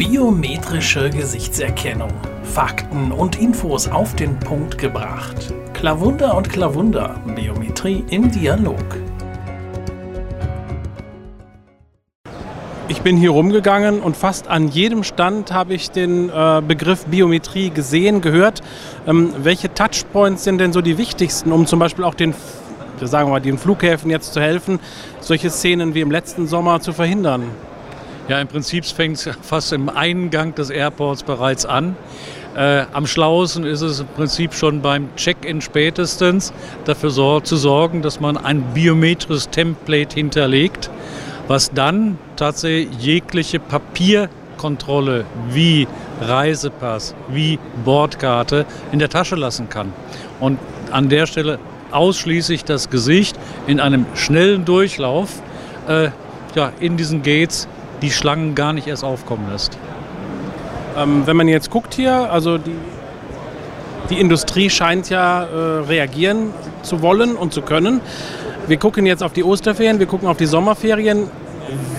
Biometrische 0.00 1.10
Gesichtserkennung. 1.10 2.10
Fakten 2.42 3.12
und 3.12 3.38
Infos 3.38 3.86
auf 3.86 4.16
den 4.16 4.38
Punkt 4.38 4.78
gebracht. 4.78 5.52
Klavunder 5.74 6.38
und 6.38 6.48
Klavunder. 6.48 7.20
Biometrie 7.36 8.02
im 8.08 8.32
Dialog. 8.32 8.82
Ich 12.88 13.02
bin 13.02 13.18
hier 13.18 13.28
rumgegangen 13.28 14.00
und 14.00 14.16
fast 14.16 14.48
an 14.48 14.68
jedem 14.68 15.04
Stand 15.04 15.52
habe 15.52 15.74
ich 15.74 15.90
den 15.90 16.30
äh, 16.30 16.62
Begriff 16.66 17.04
Biometrie 17.04 17.68
gesehen, 17.68 18.22
gehört. 18.22 18.62
Ähm, 19.06 19.34
welche 19.42 19.74
Touchpoints 19.74 20.44
sind 20.44 20.62
denn 20.62 20.72
so 20.72 20.80
die 20.80 20.96
wichtigsten, 20.96 21.52
um 21.52 21.66
zum 21.66 21.78
Beispiel 21.78 22.04
auch 22.04 22.14
den, 22.14 22.34
sagen 23.02 23.28
wir 23.28 23.32
mal, 23.32 23.40
den 23.40 23.58
Flughäfen 23.58 24.10
jetzt 24.10 24.32
zu 24.32 24.40
helfen, 24.40 24.80
solche 25.20 25.50
Szenen 25.50 25.94
wie 25.94 26.00
im 26.00 26.10
letzten 26.10 26.46
Sommer 26.46 26.80
zu 26.80 26.94
verhindern? 26.94 27.42
Ja, 28.30 28.40
im 28.40 28.46
Prinzip 28.46 28.84
fängt 28.84 29.16
es 29.16 29.28
fast 29.42 29.72
im 29.72 29.88
Eingang 29.88 30.54
des 30.54 30.70
Airports 30.70 31.24
bereits 31.24 31.66
an. 31.66 31.96
Äh, 32.54 32.84
am 32.92 33.08
schlauesten 33.08 33.64
ist 33.64 33.80
es 33.80 33.98
im 33.98 34.06
Prinzip 34.06 34.54
schon 34.54 34.82
beim 34.82 35.08
Check-in 35.16 35.60
spätestens 35.60 36.52
dafür 36.84 37.10
sor 37.10 37.42
zu 37.42 37.56
sorgen, 37.56 38.02
dass 38.02 38.20
man 38.20 38.36
ein 38.36 38.62
biometrisches 38.72 39.50
Template 39.50 40.14
hinterlegt 40.14 40.90
was 41.48 41.72
dann 41.72 42.16
tatsächlich 42.36 42.96
jegliche 43.00 43.58
Papierkontrolle 43.58 45.24
wie 45.48 45.88
Reisepass, 46.20 47.16
wie 47.28 47.58
Bordkarte 47.84 48.66
in 48.92 49.00
der 49.00 49.08
Tasche 49.08 49.34
lassen 49.34 49.68
kann. 49.68 49.92
Und 50.38 50.60
an 50.92 51.08
der 51.08 51.26
Stelle 51.26 51.58
ausschließlich 51.90 52.62
das 52.62 52.88
Gesicht 52.90 53.36
in 53.66 53.80
einem 53.80 54.06
schnellen 54.14 54.64
Durchlauf 54.64 55.42
äh, 55.88 56.10
ja, 56.54 56.72
in 56.78 56.96
diesen 56.96 57.24
Gates 57.24 57.66
die 58.02 58.10
Schlangen 58.10 58.54
gar 58.54 58.72
nicht 58.72 58.86
erst 58.86 59.04
aufkommen 59.04 59.50
lässt. 59.50 59.78
Ähm, 60.96 61.22
wenn 61.26 61.36
man 61.36 61.48
jetzt 61.48 61.70
guckt 61.70 61.94
hier, 61.94 62.30
also 62.32 62.58
die, 62.58 62.74
die 64.10 64.18
Industrie 64.18 64.70
scheint 64.70 65.08
ja 65.10 65.44
äh, 65.44 65.80
reagieren 65.84 66.52
zu 66.82 67.02
wollen 67.02 67.36
und 67.36 67.52
zu 67.52 67.62
können. 67.62 68.00
Wir 68.66 68.76
gucken 68.76 69.06
jetzt 69.06 69.22
auf 69.22 69.32
die 69.32 69.44
Osterferien, 69.44 69.98
wir 69.98 70.06
gucken 70.06 70.28
auf 70.28 70.36
die 70.36 70.46
Sommerferien. 70.46 71.30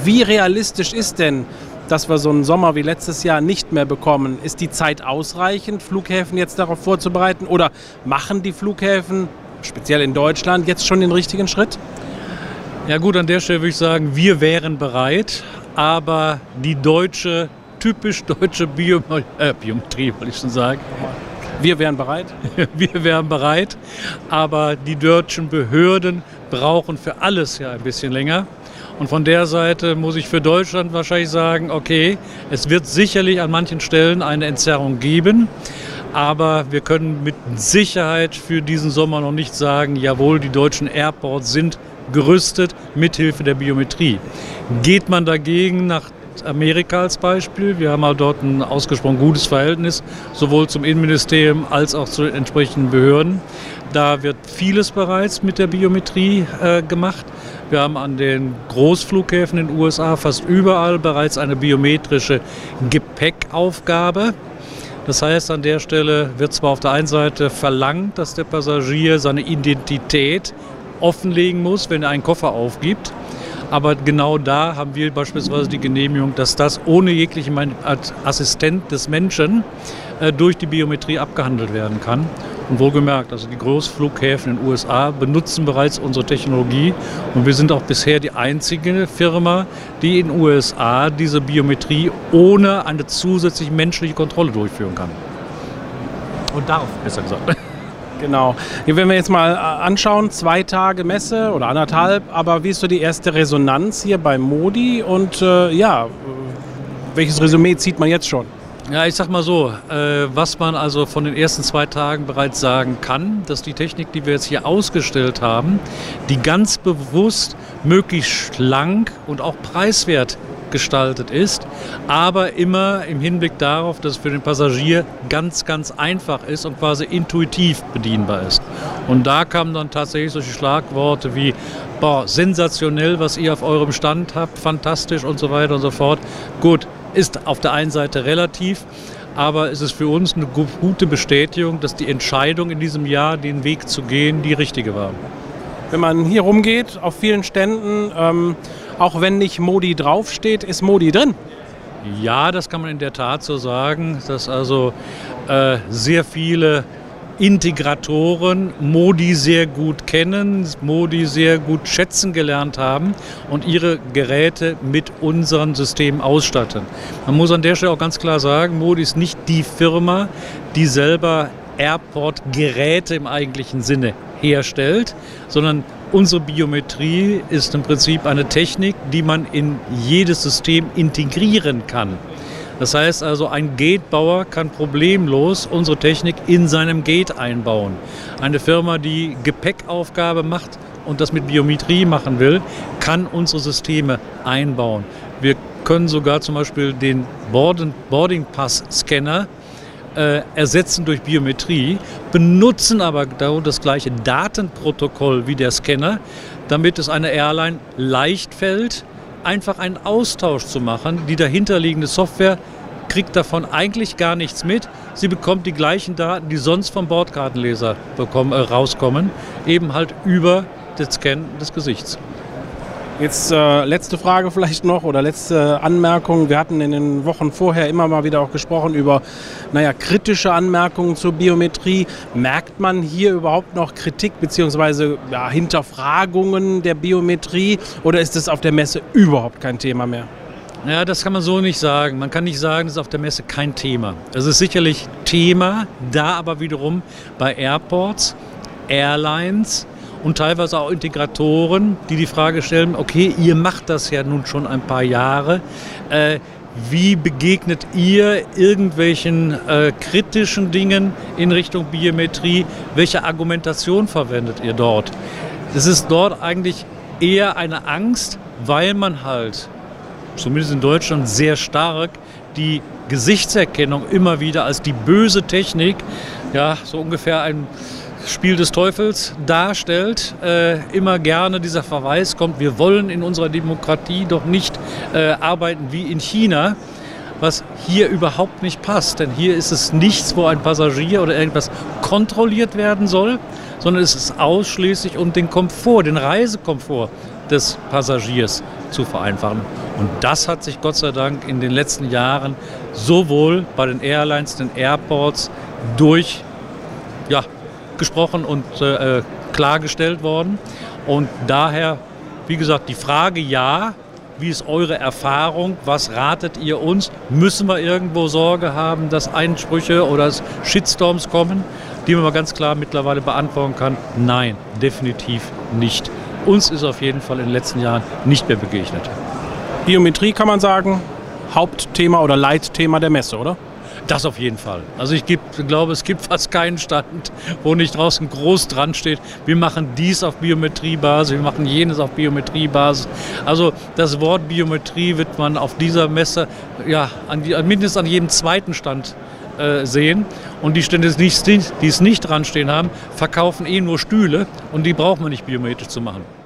Wie 0.03 0.21
realistisch 0.21 0.93
ist 0.93 1.19
denn, 1.19 1.45
dass 1.87 2.09
wir 2.09 2.17
so 2.17 2.29
einen 2.29 2.43
Sommer 2.43 2.75
wie 2.75 2.81
letztes 2.81 3.23
Jahr 3.23 3.41
nicht 3.41 3.71
mehr 3.71 3.85
bekommen? 3.85 4.39
Ist 4.43 4.61
die 4.61 4.69
Zeit 4.69 5.03
ausreichend, 5.03 5.83
Flughäfen 5.83 6.37
jetzt 6.37 6.59
darauf 6.59 6.79
vorzubereiten? 6.83 7.45
Oder 7.47 7.71
machen 8.05 8.41
die 8.41 8.51
Flughäfen, 8.51 9.27
speziell 9.61 10.01
in 10.01 10.13
Deutschland, 10.13 10.67
jetzt 10.67 10.87
schon 10.87 11.01
den 11.01 11.11
richtigen 11.11 11.47
Schritt? 11.47 11.77
Ja 12.87 12.97
gut, 12.97 13.15
an 13.15 13.27
der 13.27 13.39
Stelle 13.39 13.59
würde 13.59 13.69
ich 13.69 13.77
sagen, 13.77 14.15
wir 14.15 14.41
wären 14.41 14.79
bereit, 14.79 15.43
aber 15.75 16.39
die 16.63 16.73
deutsche, 16.73 17.47
typisch 17.79 18.23
deutsche 18.23 18.65
Bio 18.65 19.03
äh, 19.37 19.53
Biometrie, 19.53 20.11
wollte 20.11 20.29
ich 20.29 20.37
schon 20.37 20.49
sagen. 20.49 20.81
Wir 21.61 21.77
wären 21.77 21.95
bereit? 21.95 22.25
Wir 22.75 23.03
wären 23.03 23.29
bereit, 23.29 23.77
aber 24.29 24.75
die 24.75 24.95
deutschen 24.95 25.47
Behörden 25.47 26.23
brauchen 26.49 26.97
für 26.97 27.21
alles 27.21 27.59
ja 27.59 27.71
ein 27.71 27.81
bisschen 27.81 28.11
länger. 28.11 28.47
Und 28.97 29.09
von 29.09 29.23
der 29.25 29.45
Seite 29.45 29.95
muss 29.95 30.15
ich 30.15 30.27
für 30.27 30.41
Deutschland 30.41 30.91
wahrscheinlich 30.91 31.29
sagen, 31.29 31.69
okay, 31.69 32.17
es 32.49 32.67
wird 32.67 32.87
sicherlich 32.87 33.41
an 33.41 33.51
manchen 33.51 33.79
Stellen 33.79 34.23
eine 34.23 34.47
Entzerrung 34.47 34.99
geben. 34.99 35.47
Aber 36.13 36.65
wir 36.71 36.81
können 36.81 37.23
mit 37.23 37.35
Sicherheit 37.55 38.35
für 38.35 38.63
diesen 38.63 38.89
Sommer 38.89 39.21
noch 39.21 39.31
nicht 39.31 39.53
sagen, 39.53 39.95
jawohl, 39.95 40.39
die 40.39 40.49
deutschen 40.49 40.87
Airports 40.87 41.53
sind 41.53 41.77
gerüstet 42.11 42.75
mithilfe 42.95 43.43
der 43.43 43.55
Biometrie. 43.55 44.19
Geht 44.83 45.09
man 45.09 45.25
dagegen 45.25 45.87
nach 45.87 46.11
Amerika 46.45 47.01
als 47.01 47.17
Beispiel. 47.17 47.77
Wir 47.79 47.91
haben 47.91 48.17
dort 48.17 48.41
ein 48.41 48.63
ausgesprochen 48.63 49.19
gutes 49.19 49.45
Verhältnis, 49.45 50.03
sowohl 50.33 50.67
zum 50.67 50.83
Innenministerium 50.83 51.65
als 51.69 51.93
auch 51.93 52.09
zu 52.09 52.23
den 52.23 52.35
entsprechenden 52.35 52.89
Behörden. 52.89 53.41
Da 53.93 54.23
wird 54.23 54.37
vieles 54.47 54.91
bereits 54.91 55.43
mit 55.43 55.59
der 55.59 55.67
Biometrie 55.67 56.45
äh, 56.61 56.81
gemacht. 56.81 57.25
Wir 57.69 57.81
haben 57.81 57.97
an 57.97 58.17
den 58.17 58.55
Großflughäfen 58.69 59.59
in 59.59 59.67
den 59.67 59.77
USA 59.77 60.15
fast 60.15 60.45
überall 60.45 60.97
bereits 60.97 61.37
eine 61.37 61.55
biometrische 61.55 62.39
Gepäckaufgabe. 62.89 64.33
Das 65.07 65.21
heißt, 65.21 65.51
an 65.51 65.61
der 65.61 65.79
Stelle 65.79 66.29
wird 66.37 66.53
zwar 66.53 66.71
auf 66.71 66.79
der 66.79 66.91
einen 66.91 67.07
Seite 67.07 67.49
verlangt, 67.49 68.17
dass 68.17 68.33
der 68.35 68.43
Passagier 68.43 69.19
seine 69.19 69.41
Identität 69.41 70.53
offenlegen 71.01 71.61
muss, 71.61 71.89
wenn 71.89 72.03
er 72.03 72.09
einen 72.09 72.23
Koffer 72.23 72.51
aufgibt. 72.51 73.11
Aber 73.71 73.95
genau 73.95 74.37
da 74.37 74.75
haben 74.75 74.95
wir 74.95 75.11
beispielsweise 75.11 75.69
die 75.69 75.79
Genehmigung, 75.79 76.35
dass 76.35 76.57
das 76.57 76.81
ohne 76.85 77.11
jeglichen 77.11 77.57
Assistent 78.25 78.91
des 78.91 79.07
Menschen 79.07 79.63
äh, 80.19 80.33
durch 80.33 80.57
die 80.57 80.65
Biometrie 80.65 81.19
abgehandelt 81.19 81.73
werden 81.73 82.01
kann. 82.01 82.27
Und 82.69 82.79
wohlgemerkt, 82.79 83.31
also 83.31 83.47
die 83.47 83.57
Großflughäfen 83.57 84.51
in 84.51 84.57
den 84.59 84.67
USA 84.67 85.11
benutzen 85.11 85.65
bereits 85.65 85.99
unsere 85.99 86.25
Technologie 86.25 86.93
und 87.33 87.45
wir 87.45 87.53
sind 87.53 87.71
auch 87.71 87.81
bisher 87.81 88.19
die 88.19 88.31
einzige 88.31 89.07
Firma, 89.07 89.65
die 90.01 90.19
in 90.19 90.27
den 90.27 90.39
USA 90.39 91.09
diese 91.09 91.41
Biometrie 91.41 92.11
ohne 92.31 92.85
eine 92.85 93.05
zusätzliche 93.07 93.71
menschliche 93.71 94.13
Kontrolle 94.13 94.51
durchführen 94.51 94.95
kann. 94.95 95.09
Und 96.53 96.67
darf, 96.67 96.87
besser 97.03 97.21
gesagt. 97.23 97.57
Genau. 98.21 98.55
Wenn 98.85 99.09
wir 99.09 99.15
jetzt 99.15 99.29
mal 99.29 99.53
äh, 99.53 99.57
anschauen, 99.57 100.29
zwei 100.29 100.61
Tage 100.63 101.03
Messe 101.03 101.51
oder 101.53 101.67
anderthalb, 101.67 102.23
aber 102.31 102.63
wie 102.63 102.69
ist 102.69 102.79
so 102.79 102.87
die 102.87 103.01
erste 103.01 103.33
Resonanz 103.33 104.03
hier 104.03 104.19
bei 104.19 104.37
Modi 104.37 105.01
und 105.01 105.41
äh, 105.41 105.71
ja, 105.71 106.07
welches 107.15 107.41
Resümee 107.41 107.75
zieht 107.75 107.99
man 107.99 108.09
jetzt 108.09 108.29
schon? 108.29 108.45
Ja, 108.91 109.05
ich 109.05 109.15
sag 109.15 109.29
mal 109.29 109.41
so, 109.41 109.73
äh, 109.89 110.27
was 110.33 110.59
man 110.59 110.75
also 110.75 111.05
von 111.05 111.23
den 111.23 111.35
ersten 111.35 111.63
zwei 111.63 111.85
Tagen 111.85 112.25
bereits 112.25 112.59
sagen 112.59 112.97
kann, 113.01 113.41
dass 113.47 113.61
die 113.61 113.73
Technik, 113.73 114.11
die 114.11 114.25
wir 114.25 114.33
jetzt 114.33 114.45
hier 114.45 114.65
ausgestellt 114.65 115.41
haben, 115.41 115.79
die 116.29 116.37
ganz 116.37 116.77
bewusst 116.77 117.55
möglichst 117.83 118.55
schlank 118.55 119.11
und 119.27 119.41
auch 119.41 119.55
preiswert 119.61 120.37
gestaltet 120.71 121.29
ist, 121.29 121.67
aber 122.07 122.53
immer 122.53 123.05
im 123.05 123.19
Hinblick 123.19 123.57
darauf, 123.57 123.99
dass 123.99 124.13
es 124.13 124.17
für 124.17 124.29
den 124.29 124.41
Passagier 124.41 125.05
ganz, 125.29 125.65
ganz 125.65 125.91
einfach 125.91 126.47
ist 126.47 126.65
und 126.65 126.79
quasi 126.79 127.05
intuitiv 127.05 127.83
bedienbar 127.93 128.47
ist. 128.47 128.61
Und 129.07 129.27
da 129.27 129.45
kamen 129.45 129.73
dann 129.73 129.91
tatsächlich 129.91 130.31
solche 130.31 130.51
Schlagworte 130.51 131.35
wie 131.35 131.53
boah, 131.99 132.27
sensationell, 132.27 133.19
was 133.19 133.37
ihr 133.37 133.53
auf 133.53 133.63
eurem 133.63 133.91
Stand 133.91 134.35
habt, 134.35 134.57
fantastisch 134.57 135.23
und 135.23 135.39
so 135.39 135.51
weiter 135.51 135.75
und 135.75 135.81
so 135.81 135.91
fort. 135.91 136.19
Gut, 136.59 136.87
ist 137.13 137.45
auf 137.45 137.59
der 137.59 137.73
einen 137.73 137.91
Seite 137.91 138.25
relativ, 138.25 138.85
aber 139.35 139.71
es 139.71 139.81
ist 139.81 139.91
für 139.91 140.07
uns 140.07 140.33
eine 140.35 140.45
gute 140.45 141.07
Bestätigung, 141.07 141.79
dass 141.79 141.95
die 141.95 142.09
Entscheidung 142.09 142.71
in 142.71 142.79
diesem 142.79 143.05
Jahr, 143.05 143.37
den 143.37 143.63
Weg 143.63 143.87
zu 143.87 144.01
gehen, 144.01 144.41
die 144.41 144.53
richtige 144.53 144.95
war. 144.95 145.11
Wenn 145.91 145.99
man 145.99 146.25
hier 146.25 146.41
rumgeht, 146.41 146.99
auf 147.01 147.15
vielen 147.15 147.43
Ständen, 147.43 148.11
ähm, 148.17 148.55
auch 149.01 149.19
wenn 149.19 149.39
nicht 149.39 149.59
Modi 149.59 149.95
draufsteht, 149.95 150.63
ist 150.63 150.83
Modi 150.83 151.11
drin. 151.11 151.33
Ja, 152.21 152.51
das 152.51 152.69
kann 152.69 152.81
man 152.81 152.91
in 152.91 152.99
der 152.99 153.13
Tat 153.13 153.41
so 153.41 153.57
sagen, 153.57 154.21
dass 154.27 154.47
also 154.47 154.93
äh, 155.47 155.77
sehr 155.89 156.23
viele 156.23 156.83
Integratoren 157.39 158.73
Modi 158.79 159.33
sehr 159.33 159.65
gut 159.65 160.05
kennen, 160.05 160.67
Modi 160.81 161.25
sehr 161.25 161.57
gut 161.57 161.87
schätzen 161.87 162.31
gelernt 162.31 162.77
haben 162.77 163.15
und 163.49 163.65
ihre 163.65 163.97
Geräte 164.13 164.77
mit 164.83 165.11
unseren 165.19 165.73
Systemen 165.73 166.21
ausstatten. 166.21 166.83
Man 167.25 167.37
muss 167.37 167.51
an 167.51 167.63
der 167.63 167.75
Stelle 167.75 167.91
auch 167.91 167.97
ganz 167.97 168.19
klar 168.19 168.39
sagen, 168.39 168.77
Modi 168.77 169.01
ist 169.01 169.17
nicht 169.17 169.39
die 169.47 169.63
Firma, 169.63 170.29
die 170.75 170.85
selber 170.85 171.49
Airport-Geräte 171.79 173.15
im 173.15 173.25
eigentlichen 173.25 173.81
Sinne 173.81 174.13
herstellt, 174.41 175.15
sondern 175.47 175.83
unsere 176.11 176.41
Biometrie 176.41 177.41
ist 177.49 177.73
im 177.75 177.83
Prinzip 177.83 178.25
eine 178.25 178.45
Technik, 178.45 178.95
die 179.11 179.21
man 179.21 179.45
in 179.51 179.79
jedes 180.05 180.43
System 180.43 180.85
integrieren 180.95 181.87
kann. 181.87 182.17
Das 182.79 182.95
heißt 182.95 183.21
also, 183.21 183.47
ein 183.47 183.77
Gatebauer 183.77 184.45
kann 184.45 184.71
problemlos 184.71 185.67
unsere 185.67 185.97
Technik 185.97 186.35
in 186.47 186.67
seinem 186.67 187.03
Gate 187.03 187.37
einbauen. 187.37 187.93
Eine 188.41 188.59
Firma, 188.59 188.97
die 188.97 189.37
Gepäckaufgabe 189.43 190.41
macht 190.41 190.79
und 191.05 191.21
das 191.21 191.31
mit 191.31 191.45
Biometrie 191.47 192.05
machen 192.05 192.39
will, 192.39 192.59
kann 192.99 193.27
unsere 193.27 193.59
Systeme 193.59 194.19
einbauen. 194.43 195.03
Wir 195.41 195.55
können 195.83 196.07
sogar 196.07 196.41
zum 196.41 196.55
Beispiel 196.55 196.93
den 196.93 197.25
Boarding 197.51 198.45
Pass 198.51 198.83
Scanner 198.91 199.47
äh, 200.15 200.41
ersetzen 200.55 201.05
durch 201.05 201.21
Biometrie, 201.21 201.97
benutzen 202.31 203.01
aber 203.01 203.25
das 203.25 203.81
gleiche 203.81 204.11
Datenprotokoll 204.11 205.47
wie 205.47 205.55
der 205.55 205.71
Scanner, 205.71 206.19
damit 206.67 206.99
es 206.99 207.09
einer 207.09 207.29
Airline 207.29 207.79
leicht 207.97 208.53
fällt, 208.53 209.03
einfach 209.43 209.79
einen 209.79 209.97
Austausch 209.97 210.65
zu 210.65 210.79
machen. 210.79 211.23
Die 211.27 211.35
dahinterliegende 211.35 212.07
Software 212.07 212.57
kriegt 213.07 213.35
davon 213.35 213.65
eigentlich 213.65 214.17
gar 214.17 214.35
nichts 214.35 214.63
mit. 214.63 214.87
Sie 215.13 215.27
bekommt 215.27 215.65
die 215.65 215.73
gleichen 215.73 216.15
Daten, 216.15 216.49
die 216.49 216.57
sonst 216.57 216.89
vom 216.89 217.07
Bordkartenleser 217.07 217.95
bekommen, 218.15 218.53
äh, 218.53 218.57
rauskommen, 218.57 219.31
eben 219.65 219.93
halt 219.93 220.13
über 220.23 220.65
das 220.97 221.15
Scan 221.15 221.45
des 221.59 221.73
Gesichts. 221.73 222.17
Jetzt 223.21 223.51
äh, 223.51 223.85
letzte 223.85 224.17
Frage 224.17 224.49
vielleicht 224.49 224.83
noch 224.83 225.03
oder 225.03 225.21
letzte 225.21 225.79
Anmerkung. 225.83 226.49
Wir 226.49 226.57
hatten 226.57 226.81
in 226.81 226.89
den 226.89 227.23
Wochen 227.23 227.51
vorher 227.51 227.87
immer 227.87 228.07
mal 228.07 228.23
wieder 228.23 228.41
auch 228.41 228.51
gesprochen 228.51 228.95
über 228.95 229.21
naja, 229.71 229.93
kritische 229.93 230.51
Anmerkungen 230.51 231.15
zur 231.15 231.33
Biometrie. 231.33 232.07
Merkt 232.33 232.79
man 232.79 233.03
hier 233.03 233.33
überhaupt 233.33 233.75
noch 233.75 233.93
Kritik 233.93 234.33
bzw. 234.41 235.17
Ja, 235.29 235.51
Hinterfragungen 235.51 236.81
der 236.81 236.95
Biometrie 236.95 237.77
oder 238.03 238.19
ist 238.19 238.35
es 238.35 238.49
auf 238.49 238.59
der 238.59 238.71
Messe 238.71 239.03
überhaupt 239.13 239.61
kein 239.61 239.77
Thema 239.77 240.07
mehr? 240.07 240.25
Ja, 240.87 241.05
das 241.05 241.23
kann 241.23 241.33
man 241.33 241.43
so 241.43 241.61
nicht 241.61 241.77
sagen. 241.77 242.17
Man 242.17 242.31
kann 242.31 242.45
nicht 242.45 242.59
sagen, 242.59 242.87
es 242.87 242.93
ist 242.93 242.97
auf 242.97 243.09
der 243.09 243.19
Messe 243.19 243.43
kein 243.43 243.75
Thema. 243.75 244.15
Es 244.33 244.47
ist 244.47 244.57
sicherlich 244.57 245.07
Thema, 245.25 245.85
da 246.11 246.33
aber 246.37 246.59
wiederum 246.59 247.03
bei 247.37 247.53
Airports, 247.53 248.35
Airlines, 248.87 249.85
und 250.23 250.37
teilweise 250.37 250.79
auch 250.79 250.91
Integratoren, 250.91 251.97
die 252.09 252.15
die 252.15 252.25
Frage 252.25 252.61
stellen, 252.61 252.95
okay, 252.95 253.33
ihr 253.37 253.55
macht 253.55 253.89
das 253.89 254.09
ja 254.09 254.23
nun 254.23 254.45
schon 254.45 254.67
ein 254.67 254.81
paar 254.81 255.03
Jahre. 255.03 255.61
Äh, 256.09 256.39
wie 256.89 257.15
begegnet 257.15 257.85
ihr 257.93 258.43
irgendwelchen 258.55 259.53
äh, 259.67 259.91
kritischen 259.99 260.71
Dingen 260.71 261.13
in 261.37 261.51
Richtung 261.51 261.85
Biometrie? 261.85 262.65
Welche 262.95 263.23
Argumentation 263.23 264.07
verwendet 264.07 264.61
ihr 264.63 264.73
dort? 264.73 265.11
Es 265.75 265.85
ist 265.85 266.07
dort 266.09 266.41
eigentlich 266.41 266.85
eher 267.19 267.57
eine 267.57 267.87
Angst, 267.87 268.39
weil 268.65 268.93
man 268.93 269.23
halt, 269.23 269.67
zumindest 270.37 270.71
in 270.71 270.81
Deutschland, 270.81 271.27
sehr 271.27 271.55
stark 271.55 272.11
die 272.55 272.81
Gesichtserkennung 273.09 274.07
immer 274.09 274.39
wieder 274.39 274.63
als 274.63 274.81
die 274.81 274.93
böse 274.93 275.43
Technik, 275.43 275.97
ja, 276.53 276.77
so 276.83 276.99
ungefähr 276.99 277.41
ein 277.41 277.67
Spiel 278.31 278.55
des 278.55 278.71
Teufels 278.71 279.35
darstellt, 279.45 280.33
äh, 280.41 280.79
immer 280.95 281.19
gerne 281.19 281.59
dieser 281.59 281.83
Verweis 281.83 282.37
kommt, 282.37 282.59
wir 282.59 282.79
wollen 282.79 283.09
in 283.09 283.23
unserer 283.23 283.49
Demokratie 283.49 284.25
doch 284.25 284.45
nicht 284.45 284.79
äh, 285.13 285.33
arbeiten 285.33 285.87
wie 285.91 286.11
in 286.11 286.19
China, 286.19 286.75
was 287.39 287.63
hier 287.87 288.07
überhaupt 288.07 288.63
nicht 288.63 288.81
passt. 288.81 289.19
Denn 289.19 289.31
hier 289.31 289.55
ist 289.55 289.71
es 289.71 289.93
nichts, 289.93 290.35
wo 290.35 290.45
ein 290.45 290.61
Passagier 290.61 291.21
oder 291.21 291.37
irgendwas 291.37 291.69
kontrolliert 292.01 292.75
werden 292.75 293.07
soll, 293.07 293.39
sondern 293.79 294.01
es 294.03 294.15
ist 294.15 294.39
ausschließlich 294.39 295.17
um 295.17 295.33
den 295.33 295.49
Komfort, 295.49 296.03
den 296.03 296.17
Reisekomfort 296.17 297.09
des 297.49 297.77
Passagiers 297.89 298.63
zu 298.91 299.03
vereinfachen. 299.03 299.61
Und 299.97 300.09
das 300.21 300.47
hat 300.47 300.63
sich 300.63 300.79
Gott 300.81 300.95
sei 300.95 301.11
Dank 301.11 301.47
in 301.47 301.59
den 301.59 301.71
letzten 301.71 302.09
Jahren 302.09 302.55
sowohl 302.93 303.65
bei 303.75 303.87
den 303.87 304.01
Airlines, 304.01 304.55
den 304.55 304.69
Airports 304.75 305.51
durch 305.97 306.43
ja, 307.29 307.43
gesprochen 308.01 308.45
und 308.45 308.65
äh, 308.81 309.19
äh, 309.19 309.23
klargestellt 309.53 310.23
worden. 310.23 310.57
Und 311.05 311.29
daher, 311.45 311.99
wie 312.47 312.57
gesagt, 312.57 312.89
die 312.89 312.95
Frage 312.95 313.39
ja, 313.39 313.93
wie 314.39 314.49
ist 314.49 314.67
eure 314.67 314.97
Erfahrung? 314.97 315.77
Was 315.85 316.11
ratet 316.11 316.57
ihr 316.57 316.81
uns? 316.81 317.11
Müssen 317.29 317.67
wir 317.67 317.77
irgendwo 317.77 318.27
Sorge 318.27 318.73
haben, 318.73 319.09
dass 319.09 319.31
Einsprüche 319.31 320.07
oder 320.07 320.31
Shitstorms 320.63 321.29
kommen, 321.29 321.63
die 322.07 322.15
man 322.15 322.23
mal 322.23 322.31
ganz 322.31 322.55
klar 322.55 322.73
mittlerweile 322.73 323.21
beantworten 323.21 323.75
kann? 323.75 323.97
Nein, 324.17 324.57
definitiv 324.81 325.43
nicht. 325.79 326.09
Uns 326.47 326.71
ist 326.71 326.83
auf 326.83 327.03
jeden 327.03 327.21
Fall 327.21 327.37
in 327.37 327.45
den 327.45 327.53
letzten 327.53 327.81
Jahren 327.81 328.01
nicht 328.25 328.47
mehr 328.47 328.57
begegnet. 328.57 329.07
Biometrie 329.85 330.31
kann 330.31 330.47
man 330.47 330.59
sagen, 330.59 331.01
Hauptthema 331.53 332.19
oder 332.21 332.35
Leitthema 332.35 332.99
der 332.99 333.11
Messe, 333.11 333.37
oder? 333.37 333.57
Das 334.11 334.25
auf 334.25 334.39
jeden 334.39 334.57
Fall. 334.57 334.81
Also 334.97 335.15
ich 335.15 335.23
glaube, 335.69 335.93
es 335.93 336.03
gibt 336.03 336.25
fast 336.25 336.51
keinen 336.51 336.77
Stand, 336.77 337.31
wo 337.63 337.75
nicht 337.75 337.95
draußen 337.95 338.29
groß 338.29 338.67
dran 338.67 338.93
steht, 338.93 339.19
wir 339.45 339.55
machen 339.55 339.87
dies 339.97 340.21
auf 340.21 340.35
Biometriebasis, 340.35 341.31
wir 341.31 341.41
machen 341.41 341.65
jenes 341.65 341.97
auf 341.97 342.09
Biometriebasis. 342.11 343.07
Also 343.45 343.71
das 343.95 344.19
Wort 344.19 344.49
Biometrie 344.49 345.15
wird 345.15 345.39
man 345.39 345.57
auf 345.57 345.77
dieser 345.77 346.09
Messe 346.09 346.49
ja, 346.85 347.09
an, 347.29 347.41
mindestens 347.65 347.95
an 347.95 348.05
jedem 348.05 348.27
zweiten 348.27 348.73
Stand 348.73 349.15
äh, 349.57 349.85
sehen. 349.85 350.25
Und 350.61 350.75
die 350.75 350.83
Stände, 350.83 351.09
die 351.13 351.27
es 351.87 352.01
nicht 352.01 352.19
dran 352.19 352.43
stehen 352.43 352.69
haben, 352.69 352.89
verkaufen 353.15 353.65
eh 353.65 353.79
nur 353.79 353.97
Stühle 353.97 354.45
und 354.73 354.83
die 354.83 354.91
braucht 354.91 355.21
man 355.21 355.29
nicht 355.29 355.45
biometrisch 355.45 355.87
zu 355.87 356.01
machen. 356.01 356.40